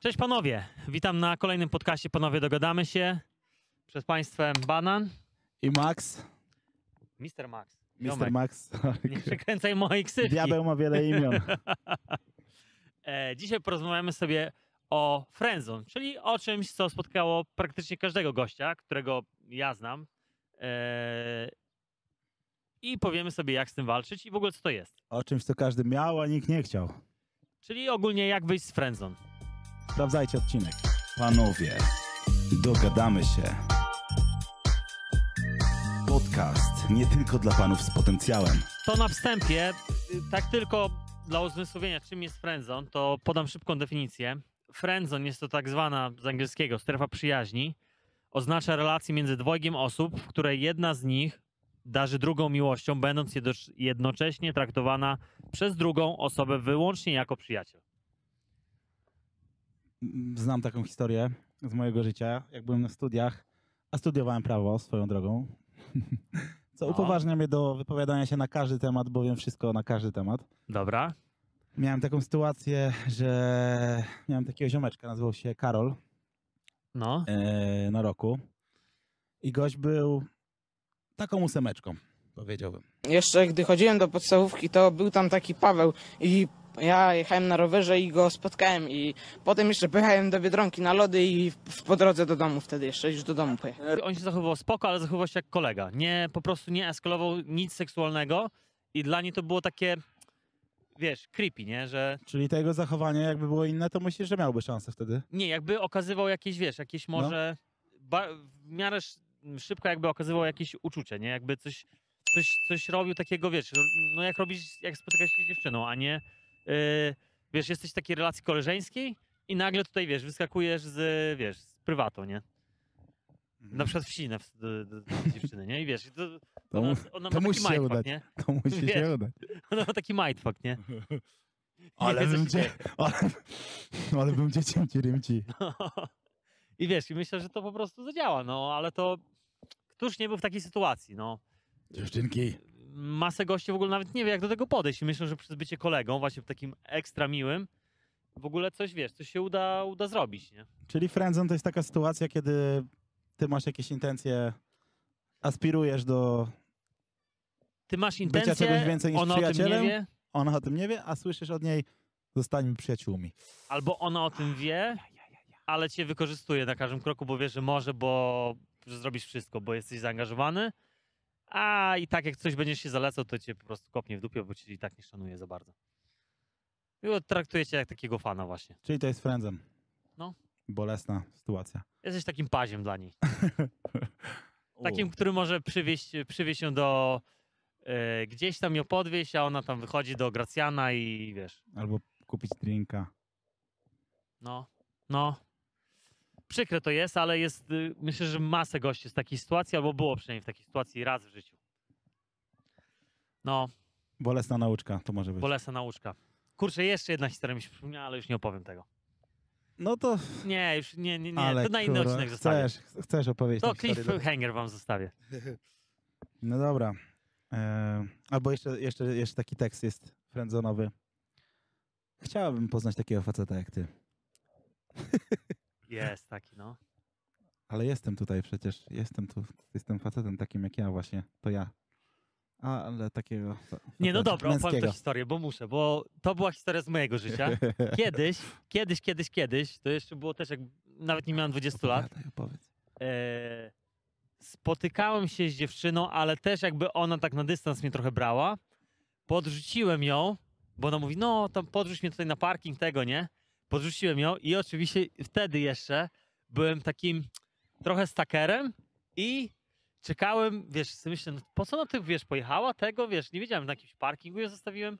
[0.00, 3.20] Cześć panowie, witam na kolejnym podcaście Panowie Dogadamy się.
[3.86, 5.08] Przed państwem Banan,
[5.62, 6.26] I Max,
[7.18, 7.48] Mr.
[7.48, 7.78] Max.
[8.02, 8.70] Ziomek, Max.
[9.04, 10.30] Nie przekręcaj mojej ksywki.
[10.30, 11.32] Diabeł ma wiele imion.
[13.06, 14.52] E, Dzisiaj porozmawiamy sobie
[14.90, 20.06] o friendzone, czyli o czymś, co spotkało praktycznie każdego gościa, którego ja znam.
[20.60, 21.48] E,
[22.82, 25.02] I powiemy sobie, jak z tym walczyć i w ogóle co to jest.
[25.10, 26.88] O czymś, co każdy miał, a nikt nie chciał.
[27.60, 29.16] Czyli ogólnie jak wyjść z friendzone.
[29.92, 30.72] Sprawdzajcie odcinek.
[31.18, 31.76] Panowie,
[32.64, 33.56] dogadamy się.
[36.08, 38.62] Podcast nie tylko dla panów z potencjałem.
[38.86, 39.72] To na wstępie,
[40.30, 40.90] tak tylko
[41.28, 44.36] dla uzmysłowienia, czym jest friendzone, to podam szybką definicję.
[44.72, 47.74] Friendzone jest to tak zwana z angielskiego strefa przyjaźni.
[48.30, 51.40] Oznacza relację między dwojgiem osób, w której jedna z nich
[51.84, 53.34] darzy drugą miłością, będąc
[53.76, 55.18] jednocześnie traktowana
[55.52, 57.80] przez drugą osobę wyłącznie jako przyjaciel.
[60.34, 61.30] Znam taką historię
[61.62, 63.44] z mojego życia, jak byłem na studiach,
[63.90, 65.46] a studiowałem prawo swoją drogą.
[66.74, 66.90] Co No.
[66.92, 70.44] upoważnia mnie do wypowiadania się na każdy temat, bo wiem wszystko na każdy temat.
[70.68, 71.14] Dobra.
[71.78, 75.94] Miałem taką sytuację, że miałem takiego ziomeczka, nazywał się Karol.
[76.94, 77.24] No.
[77.26, 78.38] e, na roku.
[79.42, 80.22] I gość był
[81.16, 81.94] taką ósemeczką,
[82.34, 82.82] powiedziałbym.
[83.08, 86.48] Jeszcze gdy chodziłem do podstawówki, to był tam taki Paweł i
[86.80, 91.24] ja jechałem na rowerze i go spotkałem i potem jeszcze pojechałem do Biedronki na lody
[91.26, 93.98] i w- po drodze do domu wtedy jeszcze już do domu pojechałem.
[94.02, 95.90] On się zachowywał spoko, ale zachowywał się jak kolega.
[95.92, 98.50] Nie, po prostu nie eskalował nic seksualnego
[98.94, 99.96] i dla niej to było takie,
[100.98, 101.88] wiesz, creepy, nie?
[101.88, 105.22] Że Czyli to jego zachowanie jakby było inne, to myślisz, że miałby szansę wtedy?
[105.32, 107.16] Nie, jakby okazywał jakieś, wiesz, jakieś No.
[107.20, 107.56] może
[108.00, 108.28] ba-
[108.64, 109.18] w miarę sz-
[109.58, 111.28] szybko jakby okazywał jakieś uczucie, nie?
[111.28, 111.86] Jakby coś,
[112.34, 113.70] coś, coś robił takiego, wiesz,
[114.16, 116.20] no jak robisz, jak spotykasz się z dziewczyną, a nie,
[117.52, 119.16] wiesz, jesteś w takiej relacji koleżeńskiej
[119.48, 122.42] i nagle tutaj, wiesz, wyskakujesz z, wiesz, z prywatą, nie?
[123.60, 125.82] Na przykład w Sinę do, do, do dziewczyny, nie?
[125.82, 126.38] I wiesz, to,
[126.70, 128.06] To, ona, ona to ma musi taki się udać.
[128.06, 128.20] nie?
[128.46, 128.92] to musi Wiesz.
[128.92, 129.30] się udać.
[129.70, 130.78] Ona ma taki mindfuck, nie?
[131.96, 132.70] Ale bym, dzieje.
[132.96, 133.12] ale,
[134.18, 135.44] ale bym dzieciom ci rymci.
[136.78, 139.16] I wiesz, i myślę, że to po prostu zadziała, no, ale to
[139.88, 141.38] któż nie był w takiej sytuacji, no.
[141.90, 142.54] Dziewczynki.
[142.92, 145.56] Masę gości w ogóle nawet nie wie, jak do tego podejść i myślę, że przez
[145.56, 147.68] bycie kolegą, właśnie takim ekstra miłym,
[148.36, 150.66] w ogóle coś, wiesz, coś się uda, uda zrobić, nie?
[150.86, 152.84] Czyli friendzone to jest taka sytuacja, kiedy
[153.36, 154.52] ty masz jakieś intencje,
[155.40, 156.48] aspirujesz do...
[157.86, 159.84] Ty masz Bycia intencję, czegoś więcej niż ona o tym nie przyjacielem?
[159.84, 161.84] wie, Ona o tym nie wie, a słyszysz od niej,
[162.36, 163.32] zostańmy przyjaciółmi.
[163.68, 164.96] albo ona o tym wie,
[165.66, 168.54] ale cię wykorzystuje na każdym kroku, bo wie, że może, bo
[168.86, 170.70] że zrobisz wszystko, bo jesteś zaangażowany,
[171.50, 174.44] a i tak jak coś będziesz się zalecał, to cię po prostu kopnie w dupie,
[174.44, 175.72] bo cię i tak nie szanuje za bardzo.
[177.02, 178.76] I traktuje cię jak takiego fana właśnie.
[178.82, 179.58] Czyli to jest friendzone.
[180.16, 180.34] No.
[180.68, 181.82] Bolesna sytuacja.
[182.02, 183.12] Jesteś takim paziem dla niej.
[184.84, 187.20] Takim, który może przywieźć, przywieźć ją do
[187.82, 192.50] e, gdzieś tam ją podwieźć, a ona tam wychodzi do Gracjana i wiesz, Albo kupić
[192.60, 193.10] drinka.
[194.40, 194.66] no,
[195.08, 195.47] no.
[196.48, 200.16] Przykre to jest, ale jest, y, myślę, że masę gości w takiej sytuacji, albo było
[200.16, 201.56] przynajmniej w takiej sytuacji raz w życiu.
[203.44, 203.68] No,
[204.20, 205.40] Bolesna nauczka to może być.
[205.40, 206.14] bolesna nauczka.
[206.56, 208.84] Kurczę, jeszcze jedna historia mi się przypomniała, ale już nie opowiem tego.
[209.78, 212.68] No to, Nie, już nie, nie, nie, ale to na inny kurwa, odcinek zostawię.
[212.68, 215.10] chcesz, chcesz opowiedzieć To cliffhanger wam zostawię.
[216.42, 216.92] No dobra.
[217.52, 220.90] E, albo jeszcze, jeszcze, jeszcze taki tekst jest friendzonowy.
[222.22, 223.86] Chciałabym poznać takiego faceta jak ty.
[225.88, 226.76] Jest taki, no.
[227.68, 228.84] Ale jestem tutaj przecież.
[228.90, 229.44] Jestem tu.
[229.74, 231.22] Jestem facetem takim jak ja właśnie.
[231.40, 231.70] To ja.
[232.62, 233.56] A, ale takiego...
[234.00, 237.50] Nie, no dobra, opowiem tę historię, bo muszę, bo to była historia z mojego życia.
[237.96, 238.38] Kiedyś,
[238.68, 242.70] kiedyś, kiedyś, kiedyś, to jeszcze było też jak nawet nie miałem 20 lat, opowiedz.
[243.00, 243.70] e,
[244.40, 248.56] spotykałem się z dziewczyną, ale też jakby ona tak na dystans mnie trochę brała.
[249.26, 250.36] Podrzuciłem ją,
[250.78, 253.28] bo ona mówi, no tam podrzuć mnie tutaj na parking tego, nie?
[253.68, 256.08] Podrzuciłem ją i oczywiście wtedy jeszcze
[256.48, 257.24] byłem takim
[257.84, 258.72] trochę stakerem
[259.16, 259.50] i
[260.02, 263.66] czekałem, wiesz, sobie myślę, no po co ona ty, wiesz, pojechała tego, wiesz, nie wiedziałem,
[263.66, 264.98] na jakimś parkingu ją zostawiłem.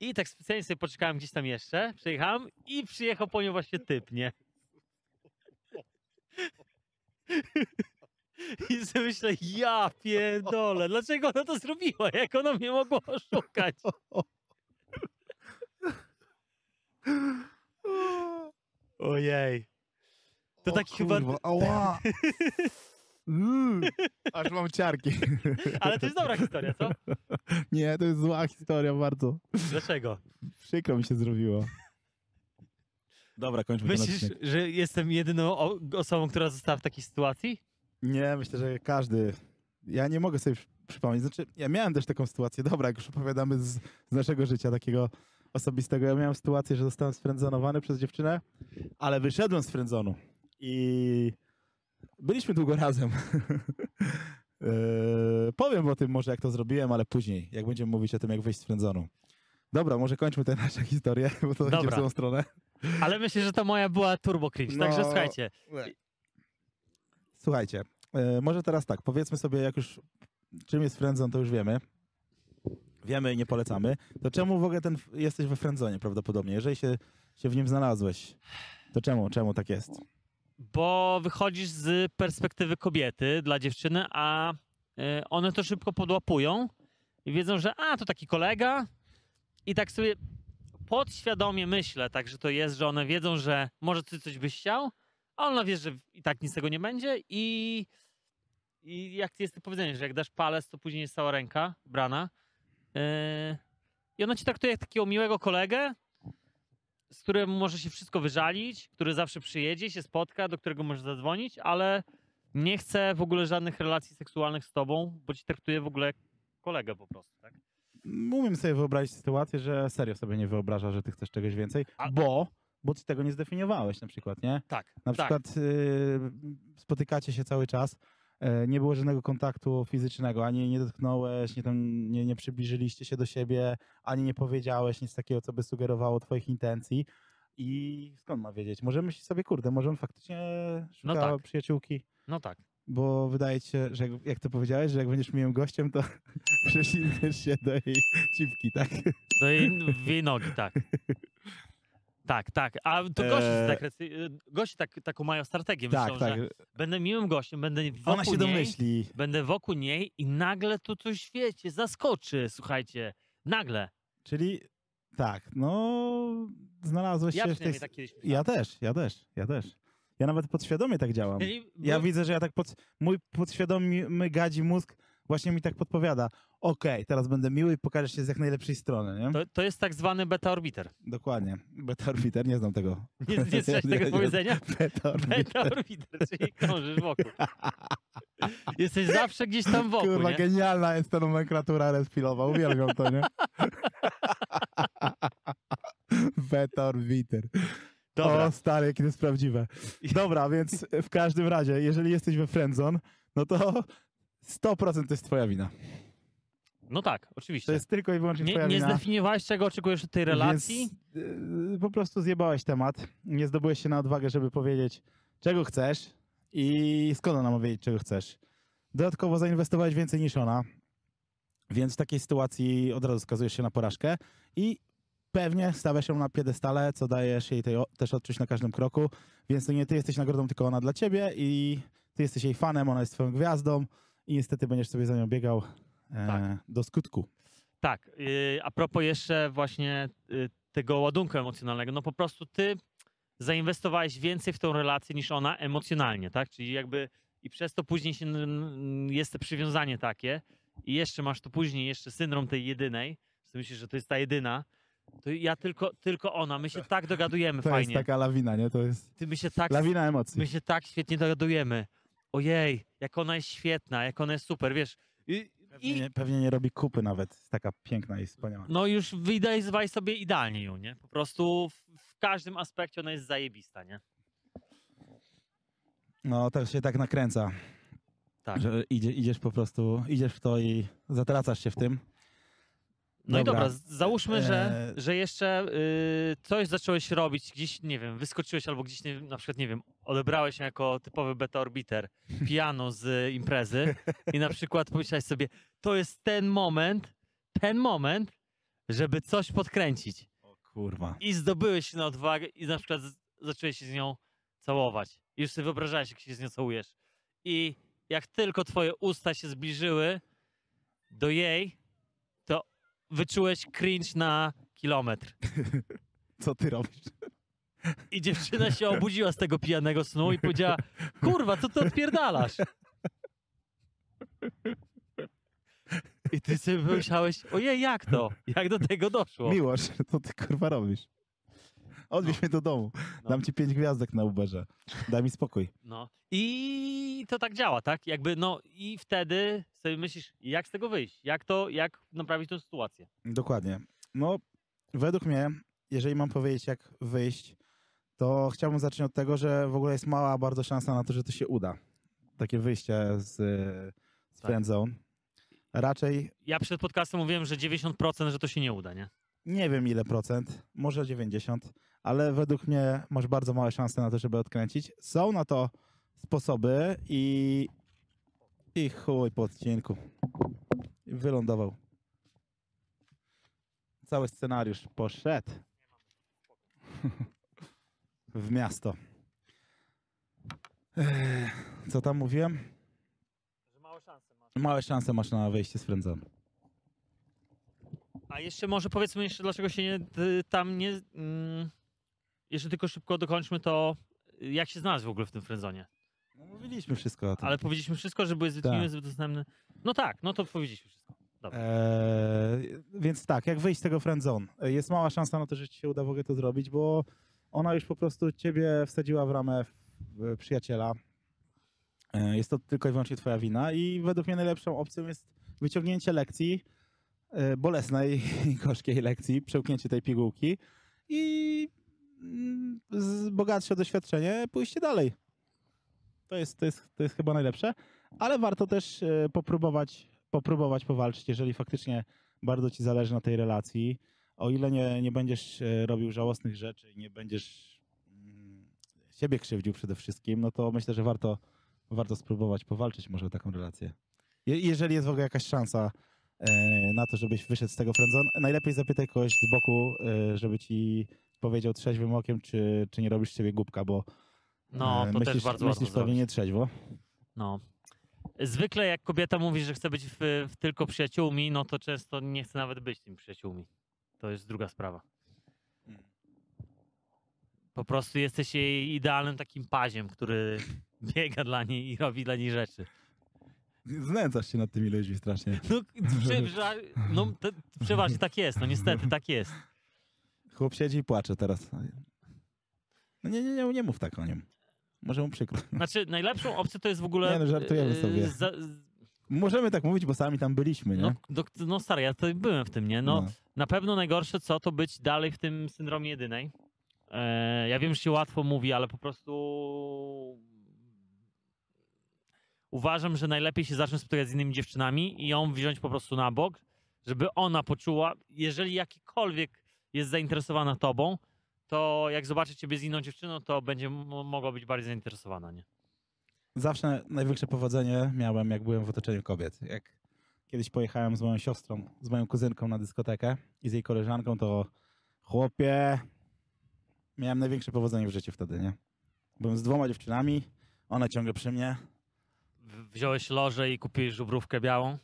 [0.00, 4.12] I tak specjalnie sobie poczekałem gdzieś tam jeszcze, przyjechałem i przyjechał po nią właśnie typ,
[4.12, 4.32] nie?
[8.70, 12.10] I sobie myślę, ja pierdolę, dlaczego ona to zrobiła?
[12.12, 13.74] Jak ona mnie mogła oszukać?
[19.08, 19.66] Ojej.
[20.64, 21.20] To O taki chyba...
[21.42, 21.98] Ała!
[23.28, 23.82] Mm,
[24.32, 25.10] aż mam ciarki.
[25.80, 26.90] Ale to jest dobra historia, co?
[27.72, 29.38] Nie, to jest zła historia bardzo.
[29.70, 30.18] Dlaczego?
[30.58, 31.64] Przykro mi się zrobiło.
[33.38, 34.38] Dobra, kończmy ten Myślisz, odcinek.
[34.42, 35.58] że jestem jedyną
[35.96, 37.60] osobą, która została w takiej sytuacji?
[38.02, 39.32] Nie, myślę, że każdy.
[39.86, 41.20] Ja nie mogę sobie przy- przypomnieć.
[41.22, 42.64] Znaczy, ja miałem też taką sytuację.
[42.64, 43.66] Dobra, jak już opowiadamy z,
[44.08, 45.10] z naszego życia takiego
[45.52, 46.06] osobistego.
[46.06, 48.40] Ja miałem sytuację, że zostałem sfrędzonowany przez dziewczynę,
[48.98, 50.14] ale wyszedłem z frędzonu.
[50.60, 51.32] I
[52.18, 53.10] byliśmy długo razem.
[54.60, 58.30] Eee, powiem o tym może, jak to zrobiłem, ale później, jak będziemy mówić o tym,
[58.30, 59.08] jak wyjść z frędzonu.
[59.72, 61.96] Dobra, może kończmy tę naszą historię, bo to idzie w Dobra.
[61.98, 62.44] złą stronę.
[63.00, 64.78] Ale myślę, że ta moja była turbo cringe.
[64.78, 65.04] Także No.
[65.04, 65.50] słuchajcie,
[67.38, 67.82] Słuchajcie,
[68.14, 70.00] e, może teraz tak, powiedzmy sobie, jak już
[70.66, 71.80] czym jest friendzone, to już wiemy.
[73.04, 73.96] Wiemy i nie polecamy.
[74.22, 76.52] To czemu w ogóle ten, jesteś we friendzonie prawdopodobnie?
[76.52, 76.98] Jeżeli się,
[77.36, 78.34] się w nim znalazłeś,
[78.92, 79.90] to czemu, czemu tak jest?
[80.58, 84.54] bo wychodzisz z perspektywy kobiety dla dziewczyny, a y,
[85.30, 86.68] one to szybko podłapują
[87.24, 88.86] i wiedzą, że a, to taki kolega
[89.66, 90.14] i tak sobie
[90.86, 94.90] podświadomie myślę, tak, że to jest, że one wiedzą, że może ty coś byś chciał,
[95.36, 97.86] a ona wie, że i tak nic z tego nie będzie i,
[98.82, 102.28] i jak jest to powiedzenie, że jak dasz palec, to później jest cała ręka brana
[104.18, 105.94] i ona ci traktuje jak takiego miłego kolegę,
[107.12, 111.58] z którym może się wszystko wyżalić, który zawsze przyjedzie, się spotka, do którego możesz zadzwonić,
[111.58, 112.02] ale
[112.54, 116.16] nie chce w ogóle żadnych relacji seksualnych z tobą, bo ci traktuje w ogóle jak
[116.60, 117.54] kolegę po prostu, tak?
[118.32, 122.10] Umiem sobie wyobrazić sytuację, że serio sobie nie wyobraża, że ty chcesz czegoś więcej, A-
[122.10, 122.46] bo,
[122.84, 124.62] bo ty tego nie zdefiniowałeś na przykład, nie?
[124.68, 125.14] Tak, Na tak.
[125.14, 126.20] przykład y,
[126.76, 127.96] spotykacie się cały czas,
[128.68, 133.26] nie było żadnego kontaktu fizycznego, ani nie dotknąłeś, nie, tam, nie, nie przybliżyliście się do
[133.26, 137.06] siebie, ani nie powiedziałeś nic takiego, co by sugerowało twoich intencji.
[137.56, 138.82] I skąd ma wiedzieć?
[138.82, 140.38] Może myśli sobie, kurde, może on faktycznie
[140.92, 141.42] szuka No tak.
[141.42, 142.58] przyjaciółki, No tak.
[142.86, 146.02] bo wydaje ci się, że jak, jak to powiedziałeś, że jak będziesz miłym gościem, to
[146.66, 147.96] przesilniesz się do jej
[148.36, 148.88] cipki, tak?
[149.40, 149.70] Do jej,
[150.06, 150.72] jej nogi, tak.
[152.28, 152.74] Tak, tak.
[152.84, 155.88] A to goście, tak, recy- goście tak, taką mają strategię.
[155.88, 156.38] tak, Myślą, tak.
[156.38, 159.06] że będę miłym gościem, będę wokół Ona się niej, domyśli.
[159.14, 163.14] będę wokół niej i nagle tu coś, wiecie, zaskoczy, słuchajcie.
[163.44, 163.88] Nagle.
[164.22, 164.60] Czyli
[165.16, 166.48] tak, no
[166.82, 167.80] znalazłeś Ja się w tej...
[167.80, 167.90] tak
[168.24, 169.76] Ja też, ja też, ja też.
[170.18, 171.38] Ja nawet podświadomie tak działam.
[171.76, 172.74] Ja widzę, że ja tak pod...
[173.00, 174.96] mój podświadomy gadzi mózg
[175.28, 176.30] właśnie mi tak podpowiada.
[176.60, 179.32] Okej, teraz będę miły i pokażę się z jak najlepszej strony, nie?
[179.32, 180.90] To, to jest tak zwany beta orbiter.
[181.06, 181.56] Dokładnie.
[181.70, 183.06] Beta orbiter, nie znam tego.
[183.28, 184.58] Nie, nie Nie, tego nie, powiedzenia?
[184.78, 185.38] Beta orbiter.
[185.44, 187.24] Beta orbiter, czyli krążysz wokół.
[188.78, 190.36] Jesteś zawsze gdzieś tam wokół, Kurwa, nie?
[190.36, 193.22] genialna jest ta nomenklatura respilowa, uwielbiam to, nie?
[196.50, 197.48] Beta orbiter.
[198.16, 198.44] Dobra.
[198.46, 199.66] O stary, jakie to jest prawdziwe.
[200.12, 202.98] Dobra, więc w każdym razie, jeżeli jesteś we friendzone,
[203.36, 203.84] no to
[204.50, 205.70] 100% to jest twoja wina.
[206.90, 207.72] No tak, To oczywiście.
[207.72, 208.88] jest tylko i wyłącznie Nie, twoja nie wina.
[208.88, 210.90] zdefiniowałeś, czego oczekujesz od tej relacji?
[211.14, 211.26] Więc,
[211.70, 213.08] yy, po prostu zjebałeś temat.
[213.24, 215.02] Nie zdobyłeś się na odwagę, żeby powiedzieć,
[215.40, 216.10] czego chcesz
[216.52, 218.38] i skąd ona ma wiedzieć, czego chcesz.
[218.94, 220.62] Dodatkowo zainwestowałeś więcej niż ona,
[221.70, 224.16] więc w takiej sytuacji od razu skazujesz się na porażkę
[224.56, 224.78] i
[225.32, 227.62] pewnie stawiasz ją na piedestale, co dajesz jej
[227.98, 229.10] też odczuć na każdym kroku,
[229.50, 231.80] więc to nie ty jesteś nagrodą, tylko ona dla ciebie i
[232.14, 233.84] ty jesteś jej fanem, ona jest twoją gwiazdą
[234.28, 235.62] i niestety będziesz sobie za nią biegał
[236.10, 236.58] e, Tak.
[236.68, 237.28] do skutku.
[237.80, 238.10] Tak.
[238.18, 242.76] Yy, a propos jeszcze właśnie yy, tego ładunku emocjonalnego, no po prostu ty
[243.38, 246.50] zainwestowałeś więcej w tą relację niż ona emocjonalnie, tak?
[246.50, 247.08] Czyli jakby
[247.42, 248.26] i przez to później się
[249.10, 250.40] jest to przywiązanie takie
[250.84, 253.16] i jeszcze masz to później jeszcze syndrom tej jedynej,
[253.52, 254.64] że myślisz, że to jest ta jedyna,
[255.22, 257.92] to ja tylko, tylko ona, my się tak dogadujemy To fajnie.
[257.94, 258.70] jest taka lawina, nie?
[258.70, 260.38] To jest Ty, my się tak lawina emocji.
[260.38, 261.86] My się tak świetnie dogadujemy.
[262.32, 264.96] Ojej, jak ona jest świetna, jak ona jest super, wiesz.
[265.26, 267.48] I, Pewnie, i nie, pewnie nie robi kupy nawet.
[267.50, 268.66] Taka piękna i wspaniała.
[268.68, 270.96] no już wydajzwaj sobie idealnie ją, nie?
[270.96, 274.00] Po prostu w, w każdym aspekcie ona jest zajebista, nie?
[276.24, 277.50] No to się tak nakręca,
[278.42, 278.60] Tak.
[278.60, 281.98] że idzie, idziesz po prostu, idziesz w to i zatracasz się w tym.
[283.28, 283.60] No i Dobra.
[283.60, 284.94] dobra, z- załóżmy, że, Eee.
[285.00, 285.66] że jeszcze
[286.32, 289.82] y, coś zacząłeś robić, gdzieś, nie wiem, wyskoczyłeś albo gdzieś, nie, na przykład, nie wiem,
[290.04, 292.08] odebrałeś się jako typowy beta orbiter
[292.48, 293.94] piano z imprezy
[294.32, 295.48] i na przykład pomyślałeś sobie,
[295.80, 297.14] to jest ten moment,
[297.60, 298.38] ten moment,
[298.88, 300.26] żeby coś podkręcić.
[300.42, 301.16] O kurwa.
[301.20, 303.00] i zdobyłeś się na odwagę i na przykład
[303.40, 304.16] zacząłeś się z nią
[304.60, 305.20] całować.
[305.36, 306.86] I już sobie wyobrażałeś, jak się z nią całujesz.
[307.44, 307.74] I
[308.08, 310.20] jak tylko twoje usta się zbliżyły
[311.10, 311.76] do jej,
[313.10, 315.34] wyczułeś cringe na kilometr.
[316.42, 317.04] Co ty robisz?
[318.10, 320.76] I dziewczyna się obudziła z tego pijanego snu i powiedziała,
[321.20, 322.56] kurwa, co ty odpierdalasz?
[326.32, 328.28] I ty sobie pomyślałeś, ojej, jak to?
[328.46, 329.52] Jak do tego doszło?
[329.52, 331.00] Miłosz, co ty kurwa robisz?
[332.10, 332.90] Odwieź mnie do domu.
[333.24, 333.30] No.
[333.30, 334.66] Dam ci pięć gwiazdek na Uberze.
[335.08, 335.68] Daj mi spokój.
[335.84, 336.08] No.
[336.30, 338.06] I to tak działa, tak?
[338.06, 341.24] Jakby, no i wtedy sobie myślisz, jak z tego wyjść?
[341.24, 343.06] Jak to, jak naprawić tę sytuację?
[343.24, 343.80] Dokładnie.
[344.14, 344.36] No,
[344.94, 345.50] według mnie,
[345.90, 347.56] jeżeli mam powiedzieć, jak wyjść,
[348.16, 351.24] to chciałbym zacząć od tego, że w ogóle jest mała bardzo szansa na to, że
[351.24, 351.78] to się uda.
[352.36, 353.34] Takie wyjście z,
[354.32, 354.62] z Tak.
[355.72, 359.08] Raczej Ja przed podcastem mówiłem, że 90%, że to się nie uda, nie?
[359.46, 364.18] nie wiem ile procent, może 90, ale według mnie masz bardzo małe szanse na to,
[364.18, 364.92] żeby odkręcić.
[365.00, 365.70] Są na to
[366.16, 367.66] sposoby i
[368.74, 369.96] i chuj po odcinku.
[371.06, 371.76] Wylądował.
[374.06, 375.50] Cały scenariusz poszedł
[378.34, 378.94] w miasto.
[381.88, 382.58] Co tam mówiłem?
[383.80, 384.62] Małe szanse masz.
[384.62, 386.22] Małe szanse masz na wyjście z friendzone.
[388.28, 391.00] A jeszcze może powiedzmy jeszcze, dlaczego się nie, y, tam nie...
[391.14, 391.70] Mm,
[392.50, 393.96] jeszcze tylko szybko dokończmy to,
[394.40, 395.86] jak się znalazł w ogóle w tym friendzonie.
[396.36, 397.46] No, mówiliśmy wszystko o tym.
[397.46, 398.72] Ale powiedzieliśmy wszystko, że były zbyt Tak.
[398.72, 399.44] miłe, zbyt dostępne.
[399.84, 401.14] No tak, no to powiedzieliśmy wszystko.
[401.52, 404.46] Eee, więc tak, jak wyjść z tego friend zone?
[404.60, 407.04] E, Jest mała szansa na to, że ci się uda w ogóle to zrobić, bo
[407.50, 409.64] ona już po prostu ciebie wsadziła w ramę
[410.38, 410.92] przyjaciela.
[412.14, 415.26] E, Jest to tylko i wyłącznie twoja wina i według mnie najlepszą opcją jest
[415.60, 416.64] wyciągnięcie lekcji,
[417.30, 420.58] e, bolesnej i gorzkiej lekcji, przełknięcie tej pigułki
[421.08, 421.47] i
[423.30, 425.12] bogatsze doświadczenie pójście dalej.
[426.28, 427.74] To jest, to jest, to jest chyba najlepsze,
[428.18, 432.04] ale warto też e, popróbować, popróbować powalczyć, jeżeli faktycznie
[432.42, 433.98] bardzo ci zależy na tej relacji.
[434.36, 438.66] O ile nie, nie będziesz e, robił żałosnych rzeczy nie będziesz mm,
[439.10, 441.38] siebie krzywdził przede wszystkim, no to myślę, że warto,
[441.90, 443.92] warto spróbować powalczyć może o taką relację.
[444.46, 445.90] Je, jeżeli jest w ogóle jakaś szansa
[446.38, 449.94] e, na to, żebyś wyszedł z tego friendzone, najlepiej zapytaj kogoś z boku,
[450.34, 451.06] żeby ci
[451.40, 454.04] powiedział trzeźwym okiem, czy, czy nie robisz z siebie głupka, bo
[454.72, 456.68] No, e, to myślisz, też bardzo łatwo myślisz pewnie nie trzeźwo.
[457.36, 457.60] No.
[458.40, 462.44] Zwykle jak kobieta mówi, że chce być w, w tylko przyjaciółmi, no to często nie
[462.44, 463.66] chce nawet być tymi przyjaciółmi.
[464.18, 465.00] To jest druga sprawa.
[467.74, 470.58] Po prostu jesteś jej idealnym takim paziem, który
[471.14, 472.86] biega dla niej i robi dla niej rzeczy.
[473.86, 475.60] Znęcasz się nad tymi ludźmi strasznie.
[475.70, 475.80] No,
[476.20, 476.74] prze,
[477.10, 477.48] no to,
[477.80, 479.52] przeważnie tak jest, no niestety tak jest.
[480.58, 481.70] Chłop siedzi i płacze teraz.
[483.24, 484.42] No nie, nie, nie, nie mów tak o nim.
[485.02, 485.58] Może mu przykro.
[485.72, 487.32] Znaczy, najlepszą opcją to jest w ogóle...
[487.32, 488.28] Nie, no, żartujemy yy, sobie.
[488.28, 488.52] za-
[489.30, 491.02] Możemy tak mówić, bo sami tam byliśmy, nie?
[491.02, 493.02] no, do, no stary, ja tutaj byłem w tym, nie?
[493.02, 496.50] No, Na pewno najgorsze co to być dalej w tym syndromie jedynej.
[497.10, 499.32] E, ja wiem, że się łatwo mówi, ale po prostu
[502.70, 506.30] uważam, że najlepiej się zacząć spotykać z innymi dziewczynami i ją wziąć po prostu na
[506.30, 506.60] bok,
[507.06, 509.57] żeby ona poczuła, jeżeli jakikolwiek
[509.92, 511.18] jest zainteresowana tobą,
[511.66, 513.90] to jak zobaczy ciebie z inną dziewczyną, to będzie
[514.24, 515.64] mogła być bardziej zainteresowana, nie?
[516.56, 519.62] Zawsze największe powodzenie miałem, jak byłem w otoczeniu kobiet.
[519.62, 519.92] Jak
[520.46, 524.66] kiedyś pojechałem z moją siostrą, z moją kuzynką na dyskotekę i z jej koleżanką, to
[525.22, 525.98] chłopie,
[527.18, 528.72] miałem największe powodzenie w życiu wtedy, nie?
[529.40, 530.42] Byłem z dwoma dziewczynami,
[530.88, 531.76] one ciągle przy mnie.
[532.92, 534.98] Wziąłeś lożę i kupiłeś żubrówkę białą?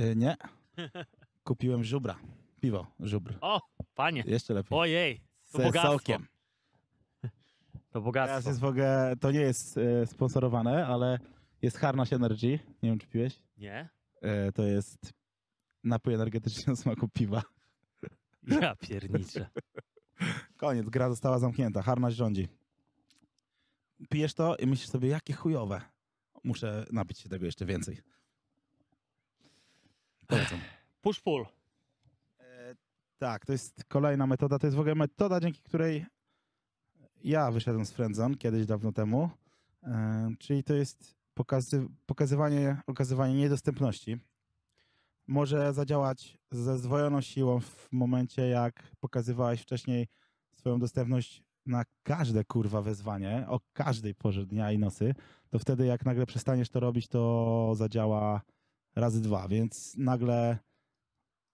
[0.00, 0.36] Y, nie.
[1.44, 2.18] Kupiłem żubra.
[2.62, 3.34] Piwo, żubr.
[3.40, 3.60] O,
[3.94, 4.78] panie, Jeszcze lepiej.
[4.78, 5.20] ojej,
[5.52, 5.92] to Z bogactwo.
[5.92, 6.26] sokiem.
[7.22, 7.28] To
[7.92, 8.50] Teraz bogactwo.
[8.50, 11.18] jest w ogóle, to nie jest e, sponsorowane, ale
[11.62, 12.48] jest Harnaś Energy.
[12.82, 13.42] Nie wiem, czy piłeś.
[13.56, 13.88] Nie?
[14.22, 15.12] E, to jest
[15.84, 17.42] napój energetyczny o smaku piwa.
[18.46, 19.46] Ja pierniczę.
[20.56, 21.82] Koniec, gra została zamknięta.
[21.82, 22.48] Harnaś rządzi.
[24.10, 25.80] Pijesz to i myślisz sobie, jakie chujowe.
[26.44, 27.98] Muszę napić się tego jeszcze więcej.
[30.26, 30.58] Polecam.
[31.04, 31.42] Push-pull.
[31.42, 31.61] E,
[33.22, 34.58] tak, to jest kolejna metoda.
[34.58, 36.06] To jest w ogóle metoda, dzięki której
[37.24, 39.30] ja wyszedłem z Friendzone kiedyś dawno temu.
[40.38, 44.18] Czyli to jest pokazy, pokazywanie, okazywanie niedostępności.
[45.26, 50.08] Może zadziałać ze zdwojoną siłą w momencie, jak pokazywałeś wcześniej
[50.52, 55.14] swoją dostępność na każde kurwa wezwanie, o każdej porze dnia i nocy,
[55.50, 58.40] to wtedy jak nagle przestaniesz to robić, to zadziała
[58.96, 60.58] razy dwa, więc nagle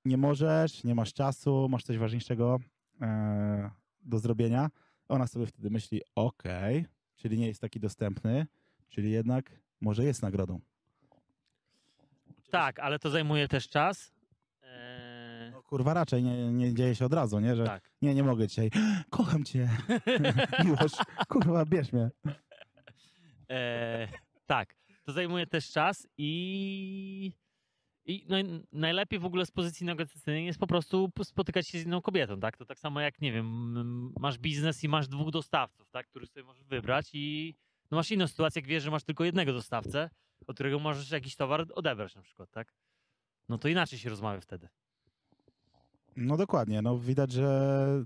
[0.08, 2.58] nie możesz, nie masz czasu, masz coś ważniejszego
[3.00, 4.70] e, do zrobienia.
[5.08, 6.86] Ona sobie wtedy myśli, okej,
[7.16, 8.46] czyli nie jest taki dostępny,
[8.88, 9.50] czyli jednak
[9.80, 10.60] może jest nagrodą.
[12.50, 14.12] Tak, ale to zajmuje też czas.
[14.62, 17.56] Eee, No, kurwa, raczej nie, nie dzieje się od razu, nie?
[17.56, 17.90] Że tak.
[18.02, 18.70] nie, nie mogę dzisiaj.
[19.10, 19.68] Kocham cię.
[21.28, 22.10] Kurwa, bierz mnie.
[23.48, 24.08] Eee,
[24.46, 24.74] tak,
[25.04, 27.32] to zajmuje też czas i,
[28.08, 28.36] I no,
[28.72, 32.56] najlepiej w ogóle z pozycji negocjacyjnej jest po prostu spotykać się z inną kobietą, tak?
[32.56, 36.06] To tak samo jak, nie wiem, masz biznes i masz dwóch dostawców, tak?
[36.06, 37.54] Których sobie możesz wybrać i
[37.90, 40.10] no masz inną sytuację, jak wiesz, że masz tylko jednego dostawcę,
[40.46, 42.74] od którego możesz jakiś towar odebrać na przykład, tak?
[43.48, 44.68] No to inaczej się rozmawia wtedy.
[46.16, 48.04] No dokładnie, no widać, że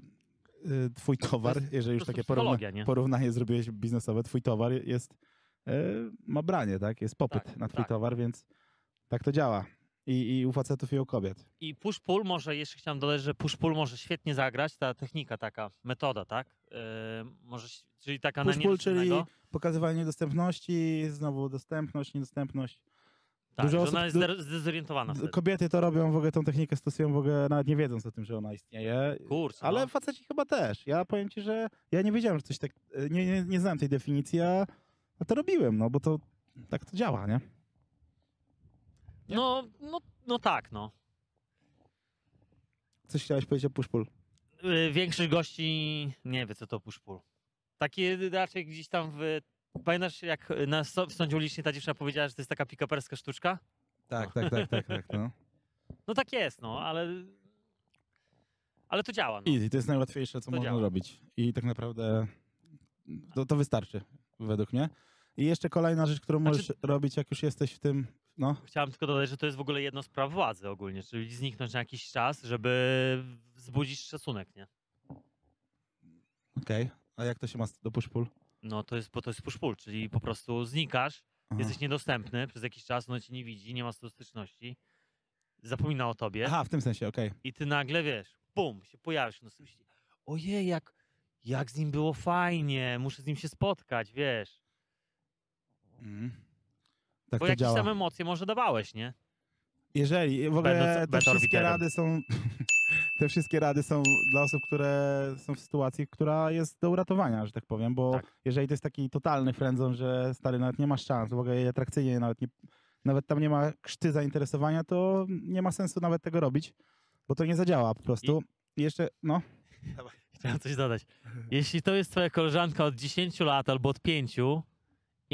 [0.66, 5.14] y, twój towar, jest jeżeli już takie porówna, porównanie zrobiłeś biznesowe, twój towar jest,
[5.68, 5.72] y,
[6.26, 7.00] ma branie, tak?
[7.00, 7.88] Jest popyt Tak, na twój tak.
[7.88, 8.46] towar, więc
[9.08, 9.64] tak to działa.
[10.06, 11.46] I, I u facetów i u kobiet.
[11.60, 16.24] I push-pull może, jeszcze chciałem dodać, że push-pull może świetnie zagrać, ta technika taka, metoda,
[16.24, 16.46] tak?
[16.70, 16.76] Yy,
[17.44, 17.68] może,
[18.00, 19.10] czyli taka na Push-pull, czyli
[19.50, 22.82] pokazywanie niedostępności, znowu dostępność, niedostępność.
[23.54, 25.28] Tak, dużo osób- ona jest zdezorientowana wtedy.
[25.28, 28.24] Kobiety to robią, w ogóle tą technikę stosują w ogóle nawet nie wiedząc o tym,
[28.24, 29.16] że ona istnieje.
[29.28, 29.86] Kurczę, Ale no.
[29.86, 30.86] faceci chyba też.
[30.86, 32.70] Ja powiem ci, że ja nie wiedziałem, że coś tak.
[33.10, 34.66] Nie, nie, nie znałem tej definicji, a,
[35.18, 36.18] a to robiłem, no bo to
[36.68, 37.40] tak to działa, nie?
[39.32, 39.36] Nie?
[39.36, 40.90] No, no, no tak, no.
[43.08, 44.04] Coś chciałeś powiedzieć o push-pull.
[44.62, 47.20] Yy, Większość gości nie wie, co to push-pull.
[47.78, 49.38] Takie raczej gdzieś tam w...
[49.84, 53.16] Pamiętasz, jak na so- w sądzie ulicznej ta dziewczyna powiedziała, że to jest taka pikaperska
[53.16, 53.58] sztuczka?
[54.08, 55.06] Tak, tak, tak, tak, tak.
[55.12, 55.30] No.
[56.06, 57.06] No tak jest, no, ale...
[58.88, 59.52] Ale to działa, no.
[59.52, 60.80] Easy, to jest najłatwiejsze, co To można działa.
[60.80, 61.20] robić.
[61.36, 62.26] I tak naprawdę
[63.34, 64.00] to, to wystarczy,
[64.40, 64.88] według mnie.
[65.36, 68.06] I jeszcze kolejna rzecz, którą Znaczy- możesz robić, jak już jesteś w tym.
[68.42, 71.34] No, Chciałem tylko dodać, że to jest w ogóle jedno z praw władzy ogólnie, czyli
[71.34, 74.66] zniknąć na jakiś czas, żeby wzbudzić szacunek, nie?
[76.56, 76.90] okej.
[77.16, 78.26] A jak to się ma do push-pull?
[78.62, 81.58] No to jest, bo to jest push-pull, czyli po prostu znikasz, Aha.
[81.58, 84.76] jesteś niedostępny przez jakiś czas, no cię nie widzi, nie ma z tobą styczności,
[85.62, 87.30] zapomina o tobie Aha, w tym sensie, okej.
[87.44, 89.84] i ty nagle, wiesz, bum, się pojawisz, no myśli,
[90.26, 90.94] ojej, jak,
[91.44, 94.62] jak z nim było fajnie, muszę z nim się spotkać, wiesz,
[95.98, 96.51] Mhm.
[97.32, 97.76] Tak bo to jakieś działa.
[97.76, 99.14] tam emocje może dawałeś, nie?
[99.94, 101.66] Jeżeli w ogóle Będąc te wszystkie orbiterem.
[101.72, 102.20] rady są
[103.18, 107.52] te wszystkie rady są dla osób, które są w sytuacji, która jest do uratowania, że
[107.52, 108.36] tak powiem, bo Tak.
[108.44, 111.68] jeżeli to jest taki totalny friendzone, że stary nawet nie masz szans, w ogóle jej
[111.68, 112.48] atrakcyjnie nawet nie,
[113.04, 116.74] nawet tam nie ma krzty zainteresowania, to nie ma sensu nawet tego robić,
[117.28, 118.42] bo to nie zadziała po prostu.
[118.76, 119.42] I jeszcze, no,
[120.34, 121.06] Chciałem coś dodać.
[121.50, 124.36] Jeśli to jest twoja koleżanka od 10 lat albo od 5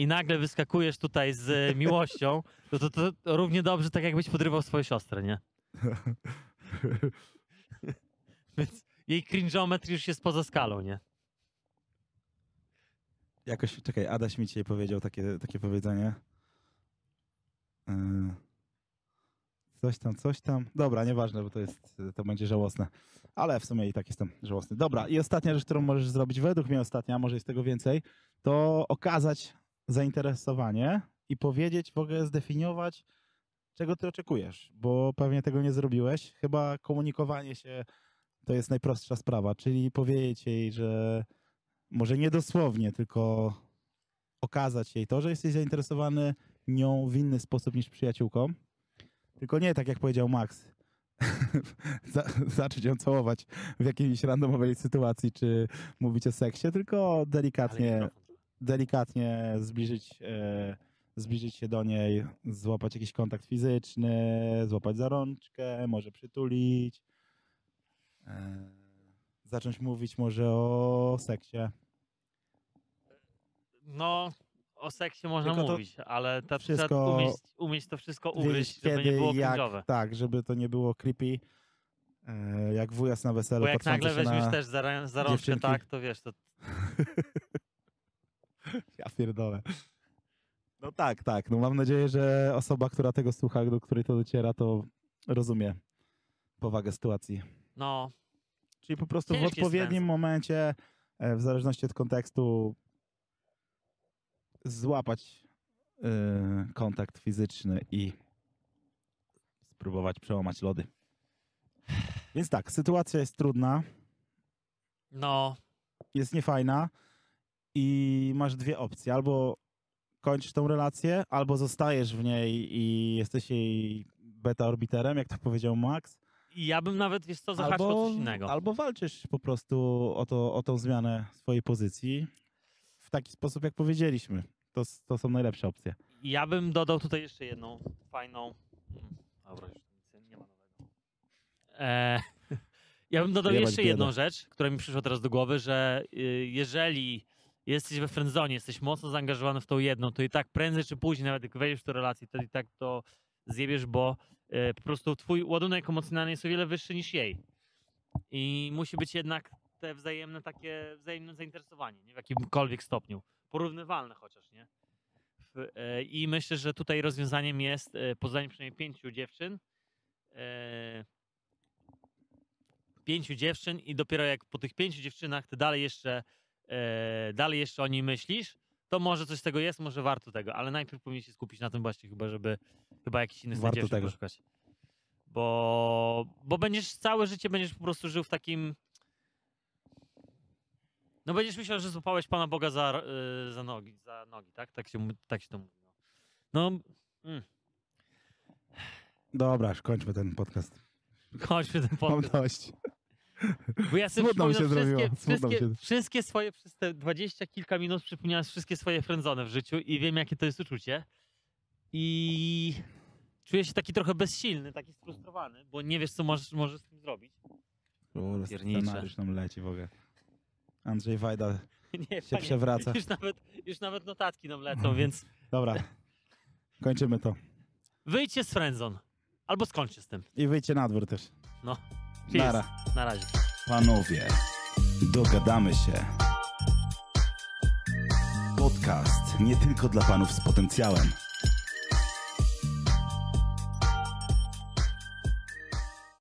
[0.03, 4.63] i nagle wyskakujesz tutaj z e, miłością, to, to, to równie dobrze tak jakbyś podrywał
[4.63, 5.39] swoją siostrę, nie?
[8.59, 10.99] Więc jej cringeometr już jest poza skalą, nie?
[13.49, 16.15] jakoś, czekaj, Adaś mi dzisiaj powiedział takie, takie powiedzenie.
[17.89, 17.95] Yy,
[19.81, 20.67] Coś tam, coś tam.
[20.75, 22.87] Dobra, nieważne, bo to jest, to będzie żałosne.
[23.35, 24.77] Ale w sumie i tak jestem żałosny.
[24.77, 28.03] Dobra, i ostatnia rzecz, którą możesz zrobić, według mnie ostatnia, a może jest tego więcej,
[28.43, 29.55] to okazać
[29.89, 33.05] zainteresowanie i powiedzieć, w ogóle zdefiniować,
[33.75, 36.33] czego ty oczekujesz, bo pewnie tego nie zrobiłeś.
[36.33, 37.85] Chyba komunikowanie się
[38.47, 41.25] to jest najprostsza sprawa, czyli powiedzieć jej, że
[41.91, 43.55] może nie dosłownie, tylko
[44.41, 46.35] okazać jej to, że jesteś zainteresowany
[46.67, 48.47] nią w inny sposób niż przyjaciółką.
[49.39, 50.65] Tylko nie tak jak powiedział Max.
[52.15, 53.47] Za, zacząć ją całować
[53.81, 55.69] w jakiejś randomowej sytuacji, czy
[56.01, 58.09] mówić o seksie, tylko delikatnie.
[58.61, 60.77] Delikatnie zbliżyć, e,
[61.17, 64.21] zbliżyć się do niej, złapać jakiś kontakt fizyczny,
[64.67, 67.03] złapać za rączkę, może przytulić.
[68.27, 68.71] E,
[69.45, 71.59] zacząć mówić może o seksie.
[73.87, 74.33] No,
[74.77, 79.05] o seksie można Tylko to mówić, ale ta wszystko- umieć, umieć to wszystko ugryźć, żeby
[79.05, 79.83] nie było jak, cringe'owe.
[79.85, 81.39] tak, żeby to nie było creepy.
[82.29, 84.51] E, jak wujas na weselu Bo jak nagle weźmiesz na...
[84.51, 85.61] też za, za rączkę dziewczynki.
[85.61, 86.31] tak, to wiesz, to
[88.99, 89.63] Ja pierdolę.
[90.81, 91.51] No tak, tak.
[91.51, 94.85] No mam nadzieję, że osoba, która tego słucha, do której to dociera, to
[95.27, 95.75] rozumie
[96.61, 97.43] powagę sytuacji.
[97.77, 98.11] no,
[98.81, 100.75] Czyli po prostu w Ciężki jest odpowiednim momencie,
[101.19, 102.75] e, w zależności od kontekstu,
[104.65, 105.47] złapać
[106.03, 106.09] e,
[106.75, 108.13] kontakt fizyczny i
[109.71, 110.87] spróbować przełamać lody.
[112.35, 113.83] Więc tak, sytuacja jest trudna,
[115.11, 115.57] no,
[116.15, 116.89] jest niefajna
[117.75, 119.15] i masz dwie opcje.
[119.15, 119.57] Albo
[120.21, 126.17] kończysz tą relację, albo zostajesz w niej i jesteś jej beta-orbiterem, jak to powiedział Max.
[126.51, 128.51] i ja bym nawet, wiesz co, zahaczył o coś innego.
[128.51, 129.77] albo walczysz po prostu
[130.17, 132.27] o, to, o tą zmianę swojej pozycji
[133.01, 134.43] w taki sposób, jak powiedzieliśmy.
[134.73, 135.95] To, to są najlepsze opcje.
[136.23, 137.79] Ja bym dodał tutaj jeszcze jedną
[138.11, 138.55] fajną.
[138.91, 140.91] Mm, Dobra, już nic nie ma nowego.
[141.79, 142.21] E,
[143.11, 146.47] ja bym dodał Jebać jeszcze jedną rzecz, która mi przyszła teraz do głowy, że y,
[146.47, 147.25] jeżeli
[147.73, 151.25] jesteś we friendzone, jesteś mocno zaangażowany w tą jedną, to i tak prędzej czy później,
[151.25, 153.03] nawet jak wejdziesz w tę relację, to i tak to
[153.47, 154.17] zjebiesz, bo
[154.49, 157.37] e, po prostu twój ładunek emocjonalny jest o wiele wyższy niż jej.
[158.31, 162.13] I musi być jednak te wzajemne takie, wzajemne zainteresowanie, nie?
[162.13, 163.23] w jakimkolwiek stopniu.
[163.51, 164.67] Porównywalne chociaż, nie?
[165.75, 169.59] E, I myślę, że tutaj rozwiązaniem jest e, poznanie przynajmniej pięciu dziewczyn.
[173.05, 176.23] Pięciu dziewczyn i dopiero jak po tych pięciu dziewczynach ty dalej jeszcze,
[176.69, 180.55] e, dalej jeszcze o niej myślisz, to może coś z tego jest, może warto tego,
[180.55, 182.59] ale najpierw powinien się skupić na tym właśnie chyba, żeby
[183.05, 184.07] chyba jakiś inny dziewczyn tego.
[184.07, 184.43] poszukać.
[185.27, 188.75] Bo, bo będziesz całe życie będziesz po prostu żył w takim
[191.29, 193.03] no będziesz myślał, że złapałeś Pana Boga za,
[193.49, 194.73] y, za nogi, za nogi, tak?
[194.73, 195.71] Tak się, tak się to mówi.
[196.53, 196.79] No, no
[197.25, 197.43] mm,
[199.35, 200.83] Dobra, kończmy ten podcast.
[201.41, 202.33] chodźmy ten Mam podcast.
[202.33, 202.73] dość.
[203.91, 205.75] Bo ja sobie Smutno mi się wszystkie, wszystkie, się.
[205.77, 210.17] wszystkie swoje, przez te dwadzieścia kilka minut przypomniałem wszystkie swoje frędzone w życiu i wiem,
[210.17, 211.05] jakie to jest uczucie.
[211.93, 212.75] I
[213.45, 217.01] czuję się taki trochę bezsilny, taki sfrustrowany, bo nie wiesz, co możesz, możesz z tym
[217.01, 217.33] zrobić.
[218.13, 218.47] Kurde.
[218.47, 219.89] Scenariusz nam leci w ogóle.
[220.85, 221.59] Andrzej Wajda
[222.11, 222.93] Nie, się panie, przewraca.
[222.95, 225.75] Już nawet, już nawet notatki nam lecą, więc Dobra,
[226.83, 227.35] kończymy to.
[228.07, 228.99] wyjdźcie z frędzon.
[229.47, 230.23] Albo skończcie z tym.
[230.37, 231.29] I wyjdźcie na dwór też.
[231.65, 231.77] No.
[232.33, 232.65] Nara.
[232.95, 233.27] Na razie.
[233.69, 234.29] Panowie,
[235.03, 236.05] dogadamy się.
[238.59, 241.13] Podcast nie tylko dla panów z potencjałem.